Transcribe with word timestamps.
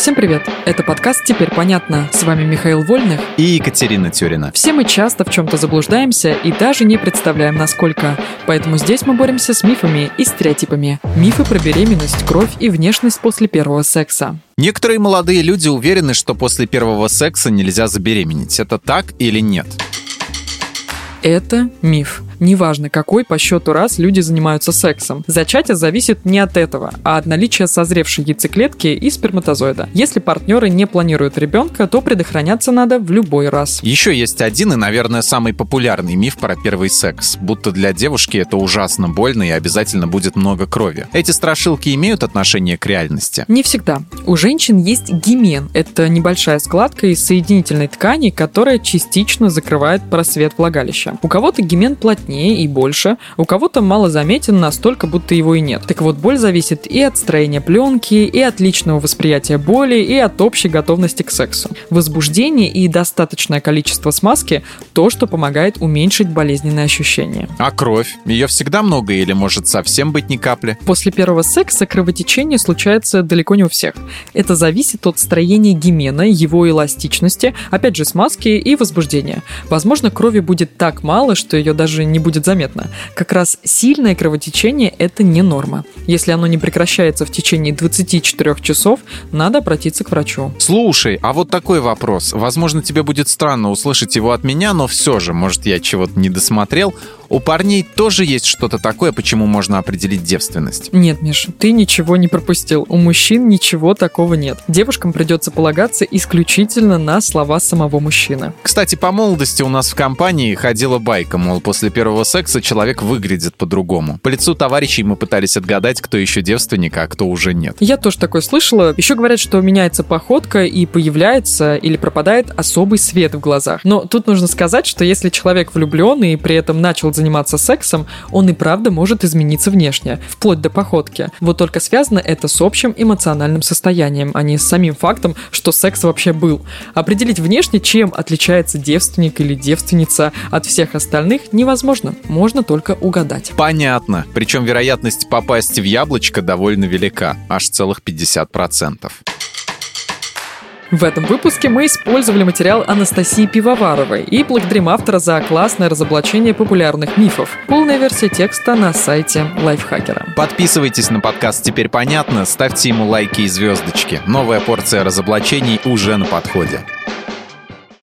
Всем 0.00 0.14
привет! 0.14 0.48
Это 0.64 0.82
подкаст 0.82 1.26
«Теперь 1.26 1.50
понятно». 1.50 2.08
С 2.10 2.22
вами 2.22 2.42
Михаил 2.44 2.82
Вольных 2.82 3.20
и 3.36 3.42
Екатерина 3.42 4.10
Тюрина. 4.10 4.50
Все 4.52 4.72
мы 4.72 4.86
часто 4.86 5.26
в 5.26 5.30
чем-то 5.30 5.58
заблуждаемся 5.58 6.32
и 6.32 6.52
даже 6.52 6.86
не 6.86 6.96
представляем, 6.96 7.56
насколько. 7.56 8.18
Поэтому 8.46 8.78
здесь 8.78 9.02
мы 9.04 9.12
боремся 9.12 9.52
с 9.52 9.62
мифами 9.62 10.10
и 10.16 10.24
стереотипами. 10.24 11.00
Мифы 11.16 11.44
про 11.44 11.58
беременность, 11.58 12.24
кровь 12.24 12.48
и 12.60 12.70
внешность 12.70 13.20
после 13.20 13.46
первого 13.46 13.82
секса. 13.82 14.38
Некоторые 14.56 14.98
молодые 14.98 15.42
люди 15.42 15.68
уверены, 15.68 16.14
что 16.14 16.34
после 16.34 16.66
первого 16.66 17.08
секса 17.08 17.50
нельзя 17.50 17.86
забеременеть. 17.86 18.58
Это 18.58 18.78
так 18.78 19.04
или 19.18 19.40
нет? 19.40 19.66
Это 21.22 21.68
миф. 21.82 22.22
Неважно, 22.40 22.88
какой 22.88 23.24
по 23.24 23.38
счету 23.38 23.72
раз 23.72 23.98
люди 23.98 24.20
занимаются 24.20 24.72
сексом. 24.72 25.22
Зачатие 25.26 25.76
зависит 25.76 26.24
не 26.24 26.38
от 26.38 26.56
этого, 26.56 26.92
а 27.04 27.18
от 27.18 27.26
наличия 27.26 27.66
созревшей 27.66 28.24
яйцеклетки 28.24 28.88
и 28.88 29.10
сперматозоида. 29.10 29.90
Если 29.92 30.20
партнеры 30.20 30.70
не 30.70 30.86
планируют 30.86 31.36
ребенка, 31.36 31.86
то 31.86 32.00
предохраняться 32.00 32.72
надо 32.72 32.98
в 32.98 33.10
любой 33.10 33.50
раз. 33.50 33.80
Еще 33.82 34.18
есть 34.18 34.40
один 34.40 34.72
и, 34.72 34.76
наверное, 34.76 35.20
самый 35.20 35.52
популярный 35.52 36.16
миф 36.16 36.38
про 36.38 36.56
первый 36.56 36.88
секс. 36.88 37.36
Будто 37.36 37.72
для 37.72 37.92
девушки 37.92 38.38
это 38.38 38.56
ужасно 38.56 39.08
больно 39.08 39.42
и 39.42 39.50
обязательно 39.50 40.06
будет 40.06 40.34
много 40.34 40.66
крови. 40.66 41.06
Эти 41.12 41.32
страшилки 41.32 41.94
имеют 41.94 42.22
отношение 42.22 42.78
к 42.78 42.86
реальности? 42.86 43.44
Не 43.48 43.62
всегда. 43.62 44.02
У 44.26 44.36
женщин 44.36 44.78
есть 44.78 45.12
гимен. 45.12 45.68
Это 45.74 46.08
небольшая 46.08 46.58
складка 46.58 47.06
из 47.06 47.22
соединительной 47.22 47.88
ткани, 47.88 48.30
которая 48.30 48.78
частично 48.78 49.50
закрывает 49.50 50.02
просвет 50.08 50.54
влагалища. 50.56 51.18
У 51.20 51.28
кого-то 51.28 51.60
гимен 51.60 51.96
плотнее 51.96 52.29
плотнее 52.30 52.62
и 52.62 52.68
больше, 52.68 53.16
у 53.36 53.44
кого-то 53.44 53.82
мало 53.82 54.08
заметен 54.10 54.60
настолько, 54.60 55.06
будто 55.06 55.34
его 55.34 55.54
и 55.54 55.60
нет. 55.60 55.82
Так 55.86 56.00
вот, 56.00 56.16
боль 56.16 56.38
зависит 56.38 56.86
и 56.86 57.02
от 57.02 57.18
строения 57.18 57.60
пленки, 57.60 58.14
и 58.14 58.40
от 58.40 58.60
личного 58.60 59.00
восприятия 59.00 59.58
боли, 59.58 59.96
и 59.96 60.16
от 60.16 60.40
общей 60.40 60.68
готовности 60.68 61.22
к 61.22 61.30
сексу. 61.30 61.70
Возбуждение 61.90 62.70
и 62.70 62.88
достаточное 62.88 63.60
количество 63.60 64.10
смазки– 64.10 64.62
то, 64.92 65.10
что 65.10 65.26
помогает 65.26 65.76
уменьшить 65.80 66.28
болезненные 66.28 66.84
ощущения. 66.84 67.48
А 67.58 67.70
кровь? 67.70 68.16
Ее 68.24 68.46
всегда 68.46 68.82
много 68.82 69.12
или 69.12 69.32
может 69.32 69.66
совсем 69.66 70.12
быть 70.12 70.28
ни 70.28 70.36
капли? 70.36 70.78
После 70.86 71.12
первого 71.12 71.42
секса 71.42 71.86
кровотечение 71.86 72.58
случается 72.58 73.22
далеко 73.22 73.54
не 73.56 73.64
у 73.64 73.68
всех. 73.68 73.94
Это 74.34 74.54
зависит 74.54 75.06
от 75.06 75.18
строения 75.18 75.72
гимена, 75.72 76.22
его 76.22 76.68
эластичности, 76.68 77.54
опять 77.70 77.96
же 77.96 78.04
смазки 78.04 78.48
и 78.48 78.76
возбуждения. 78.76 79.42
Возможно, 79.68 80.10
крови 80.10 80.40
будет 80.40 80.76
так 80.76 81.02
мало, 81.02 81.34
что 81.34 81.56
ее 81.56 81.72
даже 81.72 82.04
не 82.04 82.19
будет 82.20 82.44
заметно. 82.44 82.88
Как 83.14 83.32
раз 83.32 83.58
сильное 83.64 84.14
кровотечение– 84.14 84.94
это 84.98 85.22
не 85.22 85.42
норма. 85.42 85.84
Если 86.06 86.32
оно 86.32 86.46
не 86.46 86.58
прекращается 86.58 87.26
в 87.26 87.30
течение 87.30 87.74
24 87.74 88.56
часов, 88.60 89.00
надо 89.32 89.58
обратиться 89.58 90.04
к 90.04 90.10
врачу. 90.10 90.52
Слушай, 90.58 91.18
а 91.22 91.32
вот 91.32 91.50
такой 91.50 91.80
вопрос. 91.80 92.32
Возможно, 92.32 92.82
тебе 92.82 93.02
будет 93.02 93.28
странно 93.28 93.70
услышать 93.70 94.16
его 94.16 94.32
от 94.32 94.44
меня, 94.44 94.74
но 94.74 94.86
все 94.86 95.18
же, 95.20 95.32
может, 95.32 95.66
я 95.66 95.80
чего-то 95.80 96.18
не 96.18 96.30
досмотрел. 96.30 96.94
У 97.30 97.38
парней 97.38 97.84
тоже 97.84 98.24
есть 98.24 98.44
что-то 98.44 98.78
такое, 98.78 99.12
почему 99.12 99.46
можно 99.46 99.78
определить 99.78 100.24
девственность? 100.24 100.92
Нет, 100.92 101.22
Миш, 101.22 101.46
ты 101.60 101.70
ничего 101.70 102.16
не 102.16 102.26
пропустил. 102.26 102.84
У 102.88 102.96
мужчин 102.96 103.48
ничего 103.48 103.94
такого 103.94 104.34
нет. 104.34 104.58
Девушкам 104.66 105.12
придется 105.12 105.52
полагаться 105.52 106.04
исключительно 106.04 106.98
на 106.98 107.20
слова 107.20 107.60
самого 107.60 108.00
мужчины. 108.00 108.52
Кстати, 108.64 108.96
по 108.96 109.12
молодости 109.12 109.62
у 109.62 109.68
нас 109.68 109.90
в 109.90 109.94
компании 109.94 110.56
ходила 110.56 110.98
байка, 110.98 111.38
мол, 111.38 111.60
после 111.60 111.90
первого 111.90 112.24
секса 112.24 112.60
человек 112.60 113.00
выглядит 113.00 113.54
по-другому. 113.54 114.18
По 114.18 114.28
лицу 114.28 114.56
товарищей 114.56 115.04
мы 115.04 115.14
пытались 115.14 115.56
отгадать, 115.56 116.00
кто 116.00 116.18
еще 116.18 116.42
девственник, 116.42 116.96
а 116.96 117.06
кто 117.06 117.28
уже 117.28 117.54
нет. 117.54 117.76
Я 117.78 117.96
тоже 117.96 118.18
такое 118.18 118.42
слышала. 118.42 118.92
Еще 118.96 119.14
говорят, 119.14 119.38
что 119.38 119.60
меняется 119.60 120.02
походка 120.02 120.64
и 120.64 120.84
появляется 120.84 121.76
или 121.76 121.96
пропадает 121.96 122.50
особый 122.56 122.98
свет 122.98 123.36
в 123.36 123.40
глазах. 123.40 123.82
Но 123.84 124.00
тут 124.00 124.26
нужно 124.26 124.48
сказать, 124.48 124.84
что 124.84 125.04
если 125.04 125.28
человек 125.28 125.72
влюблен 125.72 126.24
и 126.24 126.34
при 126.34 126.56
этом 126.56 126.80
начал 126.80 127.12
заниматься 127.20 127.58
сексом, 127.58 128.06
он 128.30 128.48
и 128.48 128.52
правда 128.52 128.90
может 128.90 129.24
измениться 129.24 129.70
внешне, 129.70 130.18
вплоть 130.28 130.60
до 130.60 130.70
походки. 130.70 131.28
Вот 131.40 131.58
только 131.58 131.80
связано 131.80 132.18
это 132.18 132.48
с 132.48 132.60
общим 132.60 132.94
эмоциональным 132.96 133.62
состоянием, 133.62 134.30
а 134.34 134.42
не 134.42 134.56
с 134.56 134.66
самим 134.66 134.94
фактом, 134.94 135.36
что 135.50 135.70
секс 135.70 136.02
вообще 136.02 136.32
был. 136.32 136.64
Определить 136.94 137.38
внешне, 137.38 137.80
чем 137.80 138.12
отличается 138.16 138.78
девственник 138.78 139.40
или 139.40 139.54
девственница 139.54 140.32
от 140.50 140.66
всех 140.66 140.94
остальных, 140.94 141.52
невозможно. 141.52 142.14
Можно 142.24 142.62
только 142.62 142.92
угадать. 142.92 143.52
Понятно. 143.56 144.24
Причем 144.34 144.64
вероятность 144.64 145.28
попасть 145.28 145.78
в 145.78 145.84
яблочко 145.84 146.42
довольно 146.42 146.86
велика, 146.86 147.36
аж 147.48 147.68
целых 147.68 148.00
50%. 148.00 149.10
В 150.90 151.04
этом 151.04 151.24
выпуске 151.24 151.68
мы 151.68 151.86
использовали 151.86 152.42
материал 152.42 152.82
Анастасии 152.84 153.46
Пивоваровой 153.46 154.24
и 154.24 154.42
благодарим 154.42 154.88
автора 154.88 155.20
за 155.20 155.40
классное 155.40 155.88
разоблачение 155.88 156.52
популярных 156.52 157.16
мифов. 157.16 157.56
Полная 157.68 157.96
версия 157.96 158.28
текста 158.28 158.74
на 158.74 158.92
сайте 158.92 159.46
Лайфхакера. 159.62 160.26
Подписывайтесь 160.34 161.10
на 161.10 161.20
подкаст 161.20 161.62
«Теперь 161.62 161.88
понятно», 161.88 162.44
ставьте 162.44 162.88
ему 162.88 163.06
лайки 163.06 163.42
и 163.42 163.48
звездочки. 163.48 164.20
Новая 164.26 164.58
порция 164.58 165.04
разоблачений 165.04 165.80
уже 165.84 166.16
на 166.16 166.24
подходе. 166.24 166.80